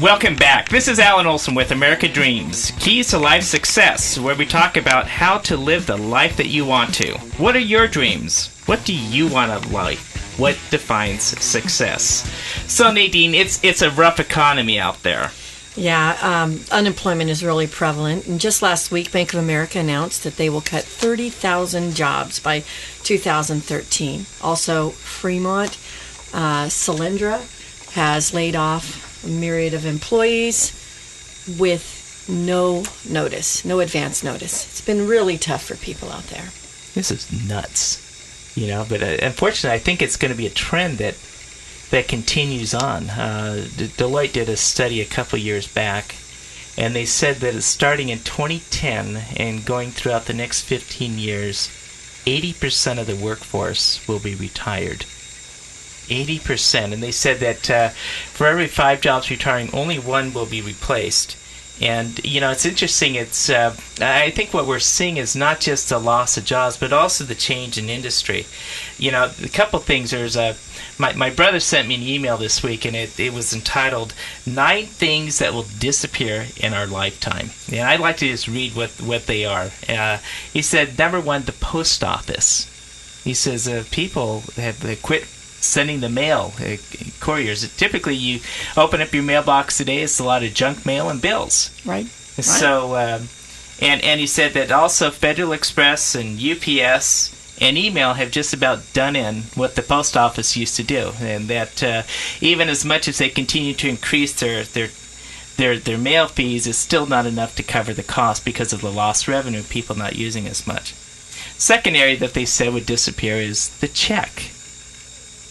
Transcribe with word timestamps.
Welcome 0.00 0.36
back. 0.36 0.68
This 0.68 0.88
is 0.88 0.98
Alan 0.98 1.26
Olson 1.26 1.54
with 1.54 1.70
America 1.70 2.06
Dreams 2.06 2.70
Keys 2.78 3.08
to 3.08 3.18
Life 3.18 3.44
Success, 3.44 4.18
where 4.18 4.36
we 4.36 4.44
talk 4.44 4.76
about 4.76 5.08
how 5.08 5.38
to 5.38 5.56
live 5.56 5.86
the 5.86 5.96
life 5.96 6.36
that 6.36 6.48
you 6.48 6.66
want 6.66 6.92
to. 6.96 7.14
What 7.38 7.56
are 7.56 7.60
your 7.60 7.88
dreams? 7.88 8.54
What 8.66 8.84
do 8.84 8.92
you 8.94 9.26
want 9.26 9.52
out 9.52 9.64
of 9.64 9.72
life? 9.72 10.38
What 10.38 10.58
defines 10.70 11.22
success? 11.22 12.30
So 12.70 12.92
Nadine, 12.92 13.34
it's 13.34 13.64
it's 13.64 13.80
a 13.80 13.90
rough 13.90 14.20
economy 14.20 14.78
out 14.78 15.02
there. 15.02 15.30
Yeah, 15.76 16.18
um, 16.20 16.60
unemployment 16.70 17.30
is 17.30 17.42
really 17.42 17.66
prevalent. 17.66 18.26
And 18.26 18.38
just 18.38 18.60
last 18.60 18.90
week, 18.90 19.10
Bank 19.10 19.32
of 19.32 19.38
America 19.38 19.78
announced 19.78 20.24
that 20.24 20.36
they 20.36 20.50
will 20.50 20.60
cut 20.60 20.84
30,000 20.84 21.94
jobs 21.94 22.38
by 22.38 22.64
2013. 23.02 24.26
Also, 24.42 24.90
Fremont, 24.90 25.78
uh, 26.34 26.66
Solyndra 26.66 27.40
has 27.94 28.34
laid 28.34 28.54
off 28.54 29.05
a 29.24 29.28
myriad 29.28 29.74
of 29.74 29.86
employees 29.86 30.72
with 31.58 32.26
no 32.28 32.84
notice, 33.08 33.64
no 33.64 33.80
advance 33.80 34.22
notice. 34.22 34.66
It's 34.66 34.80
been 34.80 35.06
really 35.06 35.38
tough 35.38 35.64
for 35.64 35.76
people 35.76 36.10
out 36.10 36.24
there. 36.24 36.50
This 36.94 37.10
is 37.10 37.30
nuts, 37.48 38.54
you 38.56 38.66
know. 38.66 38.86
But 38.88 39.02
uh, 39.02 39.16
unfortunately, 39.22 39.76
I 39.76 39.78
think 39.78 40.02
it's 40.02 40.16
going 40.16 40.32
to 40.32 40.36
be 40.36 40.46
a 40.46 40.50
trend 40.50 40.98
that 40.98 41.16
that 41.90 42.08
continues 42.08 42.74
on. 42.74 43.10
Uh, 43.10 43.66
Deloitte 43.68 44.32
did 44.32 44.48
a 44.48 44.56
study 44.56 45.00
a 45.00 45.06
couple 45.06 45.38
years 45.38 45.68
back, 45.68 46.16
and 46.76 46.94
they 46.94 47.04
said 47.04 47.36
that 47.36 47.62
starting 47.62 48.08
in 48.08 48.18
2010 48.18 49.22
and 49.36 49.64
going 49.64 49.90
throughout 49.90 50.26
the 50.26 50.34
next 50.34 50.62
15 50.62 51.18
years, 51.18 51.68
80% 52.26 52.98
of 52.98 53.06
the 53.06 53.14
workforce 53.14 54.06
will 54.08 54.18
be 54.18 54.34
retired. 54.34 55.04
80%. 56.06 56.92
And 56.92 57.02
they 57.02 57.12
said 57.12 57.40
that 57.40 57.70
uh, 57.70 57.88
for 57.90 58.46
every 58.46 58.68
five 58.68 59.00
jobs 59.00 59.30
retiring, 59.30 59.70
only 59.72 59.98
one 59.98 60.32
will 60.32 60.46
be 60.46 60.60
replaced. 60.60 61.36
And 61.80 62.24
you 62.24 62.40
know, 62.40 62.50
it's 62.50 62.64
interesting. 62.64 63.16
It's 63.16 63.50
uh, 63.50 63.76
I 64.00 64.30
think 64.30 64.54
what 64.54 64.66
we're 64.66 64.78
seeing 64.78 65.18
is 65.18 65.36
not 65.36 65.60
just 65.60 65.90
the 65.90 65.98
loss 65.98 66.38
of 66.38 66.44
jobs, 66.44 66.78
but 66.78 66.92
also 66.92 67.22
the 67.24 67.34
change 67.34 67.76
in 67.76 67.90
industry. 67.90 68.46
You 68.96 69.12
know, 69.12 69.30
a 69.42 69.48
couple 69.48 69.78
things. 69.80 70.10
There's 70.10 70.36
a 70.36 70.56
my, 70.98 71.12
my 71.12 71.28
brother 71.28 71.60
sent 71.60 71.88
me 71.88 71.96
an 71.96 72.02
email 72.02 72.38
this 72.38 72.62
week, 72.62 72.86
and 72.86 72.96
it, 72.96 73.20
it 73.20 73.34
was 73.34 73.52
entitled 73.52 74.14
Nine 74.46 74.86
Things 74.86 75.38
That 75.38 75.52
Will 75.52 75.66
Disappear 75.78 76.46
in 76.56 76.72
Our 76.72 76.86
Lifetime. 76.86 77.50
And 77.70 77.86
I'd 77.86 78.00
like 78.00 78.16
to 78.18 78.28
just 78.28 78.48
read 78.48 78.74
what 78.74 78.90
what 79.02 79.26
they 79.26 79.44
are. 79.44 79.70
Uh, 79.86 80.18
he 80.50 80.62
said, 80.62 80.98
number 80.98 81.20
one, 81.20 81.42
the 81.42 81.52
post 81.52 82.02
office. 82.02 82.72
He 83.22 83.34
says 83.34 83.68
uh, 83.68 83.84
people 83.90 84.44
have 84.56 84.82
quit 85.02 85.26
sending 85.66 86.00
the 86.00 86.08
mail, 86.08 86.52
uh, 86.60 86.76
couriers. 87.20 87.68
Typically, 87.76 88.14
you 88.14 88.40
open 88.76 89.00
up 89.00 89.12
your 89.12 89.22
mailbox 89.22 89.78
today, 89.78 90.02
it's 90.02 90.18
a 90.18 90.24
lot 90.24 90.42
of 90.42 90.54
junk 90.54 90.86
mail 90.86 91.08
and 91.08 91.20
bills. 91.20 91.70
Right. 91.84 92.06
So, 92.06 92.96
um, 92.96 93.28
and 93.80 94.02
and 94.02 94.20
he 94.20 94.26
said 94.26 94.52
that 94.54 94.70
also 94.70 95.10
Federal 95.10 95.52
Express 95.52 96.14
and 96.14 96.40
UPS 96.40 97.32
and 97.60 97.78
email 97.78 98.14
have 98.14 98.30
just 98.30 98.52
about 98.52 98.92
done 98.92 99.16
in 99.16 99.42
what 99.54 99.74
the 99.74 99.82
post 99.82 100.16
office 100.16 100.56
used 100.56 100.76
to 100.76 100.82
do, 100.82 101.12
and 101.20 101.48
that 101.48 101.82
uh, 101.82 102.02
even 102.40 102.68
as 102.68 102.84
much 102.84 103.08
as 103.08 103.18
they 103.18 103.28
continue 103.28 103.74
to 103.74 103.88
increase 103.88 104.32
their 104.34 104.64
their 104.64 104.88
their 105.56 105.78
their 105.78 105.98
mail 105.98 106.28
fees, 106.28 106.66
is 106.66 106.76
still 106.76 107.06
not 107.06 107.26
enough 107.26 107.56
to 107.56 107.62
cover 107.62 107.94
the 107.94 108.02
cost 108.02 108.44
because 108.44 108.72
of 108.72 108.82
the 108.82 108.92
lost 108.92 109.26
revenue, 109.26 109.62
people 109.62 109.96
not 109.96 110.16
using 110.16 110.46
as 110.46 110.66
much. 110.66 110.94
Second 111.58 111.96
area 111.96 112.18
that 112.18 112.34
they 112.34 112.44
said 112.44 112.72
would 112.74 112.86
disappear 112.86 113.36
is 113.36 113.70
the 113.78 113.88
check. 113.88 114.50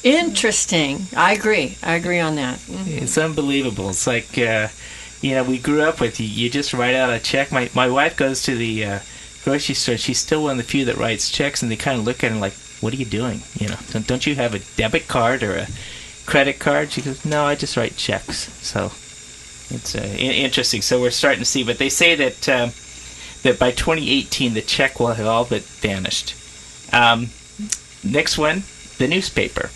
Interesting. 0.06 1.08
I 1.17 1.34
agree. 1.34 1.80
I 1.81 1.95
agree 1.95 2.20
on 2.20 2.36
that. 2.36 2.59
Mm-hmm. 2.59 3.03
It's 3.03 3.17
unbelievable. 3.17 3.89
It's 3.89 4.06
like, 4.06 4.38
uh, 4.38 4.67
you 5.20 5.31
know, 5.31 5.44
we 5.44 5.58
grew 5.58 5.81
up 5.81 6.00
with 6.00 6.20
you. 6.20 6.28
You 6.28 6.47
just 6.47 6.75
write 6.75 6.94
out 6.94 7.09
a 7.09 7.17
check. 7.17 7.52
My 7.52 7.72
my 7.73 7.89
wife 7.89 8.16
goes 8.16 8.44
to 8.44 8.56
the 8.56 8.86
uh, 8.86 9.00
grocery 9.44 9.73
store. 9.73 9.97
She's 9.97 10.20
still 10.20 10.44
one 10.44 10.52
of 10.52 10.58
the 10.58 10.72
few 10.72 10.86
that 10.86 10.97
writes 10.97 11.31
checks, 11.31 11.64
and 11.64 11.72
they 11.72 11.75
kind 11.75 11.97
of 11.97 12.06
look 12.06 12.23
at 12.23 12.31
her 12.31 12.38
like, 12.38 12.53
"What 12.81 12.94
are 12.94 12.97
you 12.97 13.06
doing? 13.06 13.41
You 13.56 13.69
know, 13.69 13.78
don't, 13.90 14.06
don't 14.06 14.28
you 14.28 14.35
have 14.35 14.53
a 14.53 14.59
debit 14.78 15.07
card 15.07 15.41
or 15.41 15.56
a 15.56 15.68
credit 16.28 16.59
card?" 16.59 16.91
She 16.91 17.02
goes, 17.02 17.25
"No, 17.25 17.44
I 17.44 17.56
just 17.56 17.75
write 17.75 17.97
checks." 17.97 18.53
So 18.63 18.91
it's 19.74 19.96
uh, 19.96 20.16
interesting. 20.19 20.84
So 20.84 21.02
we're 21.02 21.09
starting 21.09 21.40
to 21.40 21.46
see, 21.46 21.63
but 21.63 21.79
they 21.79 21.90
say 21.90 22.13
that 22.13 22.47
um, 22.47 22.74
that 23.41 23.58
by 23.58 23.72
2018 23.72 24.53
the 24.53 24.62
check 24.62 25.00
will 25.00 25.08
have 25.08 25.25
all 25.25 25.46
but 25.46 25.63
vanished. 25.63 26.35
Um, 26.94 27.29
next 28.03 28.38
one, 28.38 28.66
the 29.00 29.08
newspaper. 29.08 29.72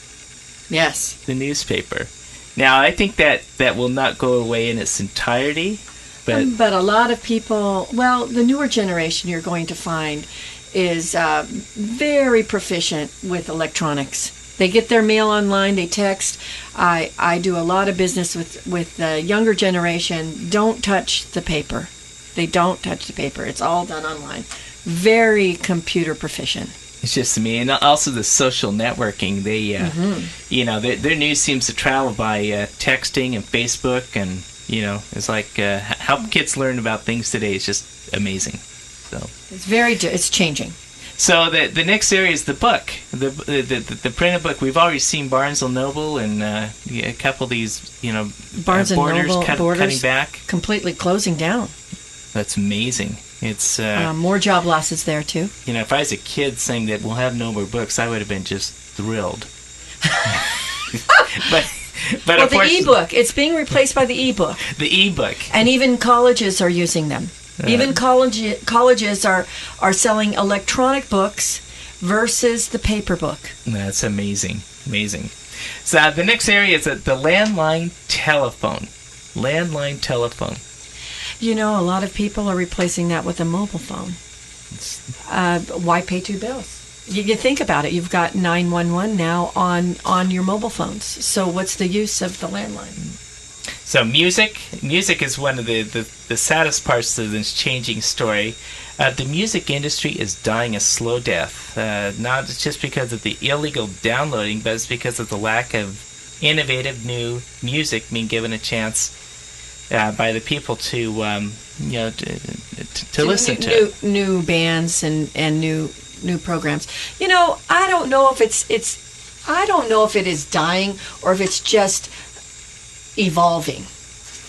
Yes. 0.69 1.13
The 1.25 1.35
newspaper. 1.35 2.07
Now, 2.55 2.81
I 2.81 2.91
think 2.91 3.15
that 3.17 3.43
that 3.57 3.75
will 3.75 3.89
not 3.89 4.17
go 4.17 4.33
away 4.33 4.69
in 4.69 4.77
its 4.77 4.99
entirety, 4.99 5.79
but 6.25 6.41
um, 6.41 6.55
but 6.57 6.73
a 6.73 6.81
lot 6.81 7.11
of 7.11 7.23
people, 7.23 7.87
well, 7.93 8.25
the 8.25 8.43
newer 8.43 8.67
generation 8.67 9.29
you're 9.29 9.41
going 9.41 9.65
to 9.67 9.75
find 9.75 10.27
is 10.73 11.15
uh, 11.15 11.45
very 11.47 12.43
proficient 12.43 13.11
with 13.23 13.49
electronics. 13.49 14.35
They 14.57 14.67
get 14.67 14.89
their 14.89 15.01
mail 15.01 15.29
online. 15.29 15.75
They 15.75 15.87
text. 15.87 16.39
I 16.75 17.11
I 17.17 17.39
do 17.39 17.55
a 17.55 17.63
lot 17.63 17.87
of 17.87 17.97
business 17.97 18.35
with 18.35 18.67
with 18.67 18.97
the 18.97 19.21
younger 19.21 19.53
generation. 19.53 20.49
Don't 20.49 20.83
touch 20.83 21.31
the 21.31 21.41
paper. 21.41 21.87
They 22.35 22.45
don't 22.45 22.83
touch 22.83 23.07
the 23.07 23.13
paper. 23.13 23.45
It's 23.45 23.61
all 23.61 23.85
done 23.85 24.05
online. 24.05 24.43
Very 24.83 25.55
computer 25.55 26.13
proficient. 26.13 26.69
It's 27.01 27.13
just 27.19 27.39
me, 27.39 27.57
and 27.57 27.71
also 27.71 28.11
the 28.11 28.23
social 28.23 28.71
networking. 28.71 29.43
They, 29.43 29.75
uh, 29.75 29.89
mm-hmm. 29.89 30.53
you 30.53 30.65
know, 30.65 30.79
their, 30.79 30.95
their, 30.95 31.15
news 31.15 31.39
seems 31.39 31.67
to 31.67 31.73
travel 31.73 32.13
by 32.13 32.39
uh, 32.39 32.65
texting 32.77 33.35
and 33.35 33.43
Facebook, 33.43 34.15
and 34.15 34.43
you 34.67 34.81
know, 34.81 35.01
it's 35.11 35.29
like 35.29 35.57
uh, 35.59 35.79
how 35.79 36.25
kids 36.27 36.57
learn 36.57 36.79
about 36.79 37.01
things 37.01 37.31
today 37.31 37.55
is 37.55 37.65
just 37.65 38.13
amazing. 38.13 38.57
So 38.57 39.17
it's 39.17 39.65
very, 39.65 39.93
it's 39.93 40.29
changing. 40.29 40.73
So 41.19 41.49
the 41.49 41.67
the 41.67 41.83
next 41.83 42.13
area 42.13 42.31
is 42.31 42.45
the 42.45 42.53
book, 42.53 42.93
the 43.11 43.29
the 43.29 43.61
the, 43.61 43.93
the 43.95 44.09
printed 44.09 44.41
book. 44.41 44.61
We've 44.61 44.77
already 44.77 44.99
seen 44.99 45.27
Barnes 45.27 45.61
and 45.61 45.73
Noble 45.73 46.17
and 46.17 46.41
uh, 46.41 46.69
a 46.89 47.11
couple 47.11 47.43
of 47.43 47.49
these, 47.49 47.91
you 48.01 48.13
know, 48.13 48.29
Barnes 48.65 48.91
and 48.91 49.01
Noble 49.01 49.43
cut, 49.43 49.57
borders 49.57 49.79
cutting 49.81 49.99
back, 49.99 50.39
completely 50.47 50.93
closing 50.93 51.35
down. 51.35 51.67
That's 52.31 52.55
amazing. 52.55 53.17
It's 53.41 53.79
uh, 53.79 54.09
uh, 54.09 54.13
more 54.13 54.37
job 54.37 54.65
losses 54.65 55.05
there 55.05 55.23
too. 55.23 55.49
You 55.65 55.73
know, 55.73 55.81
if 55.81 55.93
I 55.93 55.99
was 55.99 56.11
a 56.11 56.17
kid 56.17 56.59
saying 56.59 56.87
that 56.87 57.01
we'll 57.01 57.15
have 57.15 57.37
no 57.37 57.53
more 57.53 57.65
books, 57.65 57.97
I 57.97 58.09
would 58.09 58.19
have 58.19 58.27
been 58.27 58.43
just 58.43 58.73
thrilled. 58.73 59.47
but 61.51 61.73
but 62.25 62.37
well, 62.39 62.47
the 62.47 62.79
ebook 62.81 63.13
it's 63.13 63.31
being 63.31 63.55
replaced 63.55 63.95
by 63.95 64.05
the 64.05 64.29
ebook. 64.29 64.57
The 64.77 65.07
ebook, 65.07 65.37
and 65.53 65.69
even 65.69 65.97
colleges 65.97 66.61
are 66.61 66.69
using 66.69 67.07
them. 67.07 67.29
Uh, 67.61 67.67
even 67.67 67.93
college 67.93 68.65
colleges 68.65 69.25
are 69.25 69.45
are 69.81 69.93
selling 69.93 70.33
electronic 70.33 71.09
books 71.09 71.59
versus 71.99 72.69
the 72.69 72.79
paper 72.79 73.15
book. 73.15 73.39
That's 73.65 74.03
amazing, 74.03 74.61
amazing. 74.85 75.29
So 75.83 76.11
the 76.11 76.23
next 76.23 76.47
area 76.49 76.77
is 76.77 76.87
uh, 76.87 76.95
the 76.95 77.15
landline 77.15 77.91
telephone. 78.07 78.87
Landline 79.35 79.99
telephone. 80.01 80.55
You 81.39 81.55
know, 81.55 81.79
a 81.79 81.81
lot 81.81 82.03
of 82.03 82.13
people 82.13 82.49
are 82.49 82.55
replacing 82.55 83.07
that 83.09 83.23
with 83.23 83.39
a 83.39 83.45
mobile 83.45 83.79
phone. 83.79 84.11
Uh, 85.29 85.59
why 85.79 86.01
pay 86.01 86.19
two 86.19 86.37
bills? 86.37 86.75
You, 87.07 87.23
you, 87.23 87.35
think 87.35 87.61
about 87.61 87.85
it. 87.85 87.93
You've 87.93 88.09
got 88.09 88.35
911 88.35 89.15
now 89.15 89.51
on, 89.55 89.95
on 90.03 90.31
your 90.31 90.43
mobile 90.43 90.69
phones. 90.69 91.05
So 91.05 91.47
what's 91.47 91.75
the 91.77 91.87
use 91.87 92.21
of 92.21 92.39
the 92.41 92.47
landline? 92.47 93.15
So 93.85 94.03
music, 94.03 94.59
music 94.83 95.21
is 95.21 95.39
one 95.39 95.57
of 95.57 95.65
the, 95.65 95.83
the, 95.83 96.01
the 96.27 96.37
saddest 96.37 96.83
parts 96.83 97.17
of 97.17 97.31
this 97.31 97.53
changing 97.53 98.01
story. 98.01 98.55
Uh, 98.99 99.11
the 99.11 99.25
music 99.25 99.69
industry 99.69 100.11
is 100.11 100.35
dying 100.43 100.75
a 100.75 100.79
slow 100.81 101.21
death, 101.21 101.77
uh, 101.77 102.11
not 102.19 102.47
just 102.47 102.81
because 102.81 103.13
of 103.13 103.23
the 103.23 103.37
illegal 103.41 103.87
downloading, 104.01 104.59
but 104.59 104.73
it's 104.73 104.85
because 104.85 105.21
of 105.21 105.29
the 105.29 105.37
lack 105.37 105.73
of 105.73 106.05
innovative 106.41 107.05
new 107.05 107.41
music 107.63 108.09
being 108.11 108.27
given 108.27 108.51
a 108.51 108.57
chance 108.57 109.15
uh, 109.91 110.11
by 110.13 110.31
the 110.31 110.41
people 110.41 110.75
to 110.75 111.23
um, 111.23 111.53
you 111.79 111.99
know 111.99 112.09
to, 112.11 112.39
to, 112.39 113.11
to 113.11 113.25
listen 113.25 113.55
new, 113.55 113.91
to 113.91 114.05
new, 114.05 114.11
new 114.11 114.43
bands 114.43 115.03
and 115.03 115.29
and 115.35 115.59
new 115.59 115.89
new 116.23 116.37
programs. 116.37 116.87
You 117.19 117.27
know, 117.27 117.57
I 117.69 117.89
don't 117.89 118.09
know 118.09 118.31
if 118.31 118.41
it's 118.41 118.69
it's 118.69 119.09
I 119.47 119.65
don't 119.65 119.89
know 119.89 120.05
if 120.05 120.15
it 120.15 120.27
is 120.27 120.49
dying 120.49 120.95
or 121.21 121.33
if 121.33 121.41
it's 121.41 121.59
just 121.59 122.09
evolving 123.17 123.85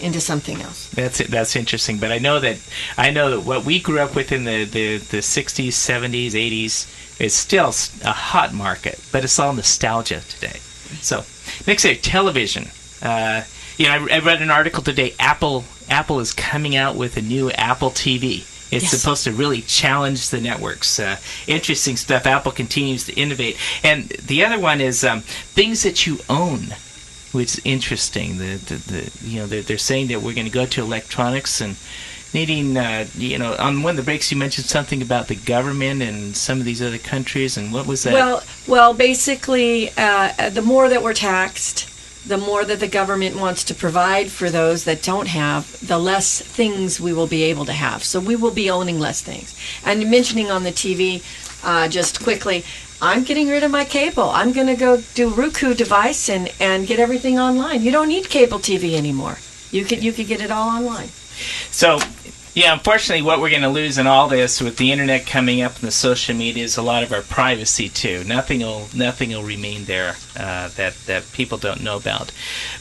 into 0.00 0.20
something 0.20 0.60
else. 0.62 0.88
That's 0.90 1.20
it. 1.20 1.28
That's 1.28 1.56
interesting. 1.56 1.98
But 1.98 2.12
I 2.12 2.18
know 2.18 2.40
that 2.40 2.58
I 2.96 3.10
know 3.10 3.30
that 3.30 3.40
what 3.40 3.64
we 3.64 3.80
grew 3.80 3.98
up 3.98 4.14
with 4.14 4.32
in 4.32 4.44
the 4.44 4.64
the, 4.64 4.98
the 4.98 5.18
60s, 5.18 5.68
70s, 5.68 6.32
80s 6.32 7.20
is 7.20 7.34
still 7.34 7.72
a 8.04 8.12
hot 8.12 8.54
market, 8.54 8.98
but 9.12 9.24
it's 9.24 9.38
all 9.38 9.52
nostalgia 9.52 10.20
today. 10.20 10.58
So 11.00 11.24
next, 11.66 11.82
say 11.82 11.96
television. 11.96 12.70
Uh, 13.02 13.42
you 13.76 13.86
know, 13.86 13.92
I, 13.92 14.16
I 14.16 14.18
read 14.20 14.42
an 14.42 14.50
article 14.50 14.82
today. 14.82 15.14
Apple 15.18 15.64
Apple 15.88 16.20
is 16.20 16.32
coming 16.32 16.76
out 16.76 16.96
with 16.96 17.16
a 17.16 17.22
new 17.22 17.50
Apple 17.52 17.90
TV. 17.90 18.46
It's 18.72 18.84
yes. 18.84 19.00
supposed 19.00 19.24
to 19.24 19.32
really 19.32 19.62
challenge 19.62 20.30
the 20.30 20.40
networks. 20.40 21.00
Uh, 21.00 21.16
interesting 21.48 21.96
stuff. 21.96 22.24
Apple 22.26 22.52
continues 22.52 23.04
to 23.06 23.12
innovate. 23.14 23.56
And 23.82 24.08
the 24.08 24.44
other 24.44 24.60
one 24.60 24.80
is 24.80 25.02
um, 25.02 25.22
things 25.22 25.82
that 25.82 26.06
you 26.06 26.20
own. 26.28 26.74
which 27.32 27.58
is 27.58 27.60
interesting. 27.64 28.38
The, 28.38 28.56
the, 28.56 28.74
the 28.76 29.28
you 29.28 29.40
know 29.40 29.46
they're, 29.46 29.62
they're 29.62 29.78
saying 29.78 30.08
that 30.08 30.22
we're 30.22 30.34
going 30.34 30.46
to 30.46 30.52
go 30.52 30.66
to 30.66 30.82
electronics 30.82 31.60
and 31.60 31.76
needing 32.32 32.76
uh, 32.76 33.06
you 33.14 33.38
know 33.38 33.56
on 33.58 33.82
one 33.82 33.90
of 33.90 33.96
the 33.96 34.02
breaks 34.02 34.30
you 34.30 34.38
mentioned 34.38 34.66
something 34.66 35.02
about 35.02 35.26
the 35.26 35.34
government 35.34 36.00
and 36.00 36.36
some 36.36 36.60
of 36.60 36.64
these 36.64 36.80
other 36.80 36.98
countries 36.98 37.56
and 37.56 37.72
what 37.72 37.86
was 37.86 38.04
that? 38.04 38.14
Well, 38.14 38.42
well, 38.68 38.94
basically, 38.94 39.90
uh, 39.96 40.50
the 40.50 40.62
more 40.62 40.88
that 40.88 41.02
we're 41.02 41.14
taxed, 41.14 41.89
the 42.26 42.36
more 42.36 42.64
that 42.64 42.80
the 42.80 42.88
government 42.88 43.36
wants 43.36 43.64
to 43.64 43.74
provide 43.74 44.30
for 44.30 44.50
those 44.50 44.84
that 44.84 45.02
don't 45.02 45.28
have, 45.28 45.86
the 45.86 45.98
less 45.98 46.40
things 46.40 47.00
we 47.00 47.12
will 47.12 47.26
be 47.26 47.44
able 47.44 47.64
to 47.64 47.72
have. 47.72 48.04
So 48.04 48.20
we 48.20 48.36
will 48.36 48.50
be 48.50 48.70
owning 48.70 48.98
less 48.98 49.22
things. 49.22 49.54
And 49.84 50.10
mentioning 50.10 50.50
on 50.50 50.62
the 50.64 50.70
TV, 50.72 51.22
uh, 51.64 51.88
just 51.88 52.22
quickly, 52.22 52.64
I'm 53.02 53.24
getting 53.24 53.48
rid 53.48 53.62
of 53.62 53.70
my 53.70 53.84
cable. 53.84 54.28
I'm 54.28 54.52
going 54.52 54.66
to 54.66 54.76
go 54.76 55.02
do 55.14 55.30
Roku 55.30 55.72
device 55.74 56.28
and, 56.28 56.52
and 56.60 56.86
get 56.86 56.98
everything 56.98 57.38
online. 57.38 57.82
You 57.82 57.90
don't 57.90 58.08
need 58.08 58.28
cable 58.28 58.58
TV 58.58 58.94
anymore. 58.94 59.38
You 59.70 59.84
could 59.84 60.02
you 60.02 60.12
could 60.12 60.26
get 60.26 60.40
it 60.40 60.50
all 60.50 60.68
online. 60.68 61.08
So 61.70 62.00
yeah, 62.52 62.72
unfortunately, 62.72 63.22
what 63.22 63.40
we're 63.40 63.50
going 63.50 63.62
to 63.62 63.68
lose 63.68 63.96
in 63.96 64.08
all 64.08 64.28
this 64.28 64.60
with 64.60 64.76
the 64.76 64.90
internet 64.90 65.24
coming 65.24 65.62
up 65.62 65.76
and 65.76 65.82
the 65.82 65.92
social 65.92 66.34
media 66.34 66.64
is 66.64 66.76
a 66.76 66.82
lot 66.82 67.04
of 67.04 67.12
our 67.12 67.22
privacy 67.22 67.88
too. 67.88 68.24
Nothing 68.24 68.60
will 68.60 68.88
nothing 68.92 69.30
will 69.30 69.44
remain 69.44 69.84
there 69.84 70.16
uh, 70.36 70.68
that 70.70 70.94
that 71.06 71.30
people 71.32 71.58
don't 71.58 71.80
know 71.82 71.96
about. 71.96 72.32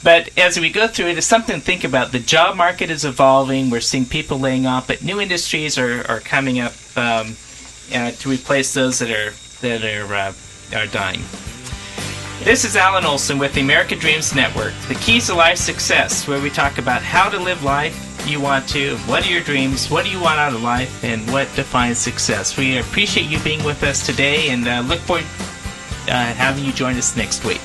But 0.03 0.35
as 0.39 0.59
we 0.59 0.71
go 0.71 0.87
through 0.87 1.07
it, 1.07 1.17
it's 1.19 1.27
something 1.27 1.59
to 1.59 1.61
think 1.61 1.83
about. 1.83 2.11
The 2.11 2.19
job 2.19 2.57
market 2.57 2.89
is 2.89 3.05
evolving. 3.05 3.69
We're 3.69 3.81
seeing 3.81 4.05
people 4.05 4.39
laying 4.39 4.65
off, 4.65 4.87
but 4.87 5.03
new 5.03 5.21
industries 5.21 5.77
are, 5.77 6.03
are 6.09 6.19
coming 6.19 6.59
up 6.59 6.73
um, 6.95 7.35
uh, 7.93 8.11
to 8.11 8.29
replace 8.29 8.73
those 8.73 8.97
that 8.99 9.11
are 9.11 9.33
that 9.61 9.83
are 9.83 10.13
uh, 10.15 10.33
are 10.75 10.87
dying. 10.87 11.21
This 12.43 12.65
is 12.65 12.75
Alan 12.75 13.05
Olson 13.05 13.37
with 13.37 13.53
the 13.53 13.61
American 13.61 13.99
Dreams 13.99 14.33
Network, 14.33 14.73
the 14.87 14.95
keys 14.95 15.27
to 15.27 15.35
life 15.35 15.57
success, 15.57 16.27
where 16.27 16.41
we 16.41 16.49
talk 16.49 16.79
about 16.79 17.03
how 17.03 17.29
to 17.29 17.37
live 17.37 17.63
life 17.63 18.08
you 18.27 18.41
want 18.41 18.67
to, 18.69 18.97
what 18.99 19.25
are 19.25 19.31
your 19.31 19.41
dreams, 19.41 19.89
what 19.89 20.05
do 20.05 20.11
you 20.11 20.19
want 20.19 20.39
out 20.39 20.53
of 20.53 20.61
life, 20.61 21.03
and 21.03 21.29
what 21.31 21.47
defines 21.55 21.97
success. 21.97 22.57
We 22.57 22.77
appreciate 22.79 23.27
you 23.27 23.39
being 23.39 23.63
with 23.63 23.83
us 23.83 24.05
today 24.05 24.49
and 24.49 24.67
uh, 24.67 24.81
look 24.81 24.99
forward 24.99 25.25
uh, 26.07 26.33
having 26.33 26.65
you 26.65 26.71
join 26.71 26.95
us 26.95 27.15
next 27.15 27.45
week. 27.45 27.61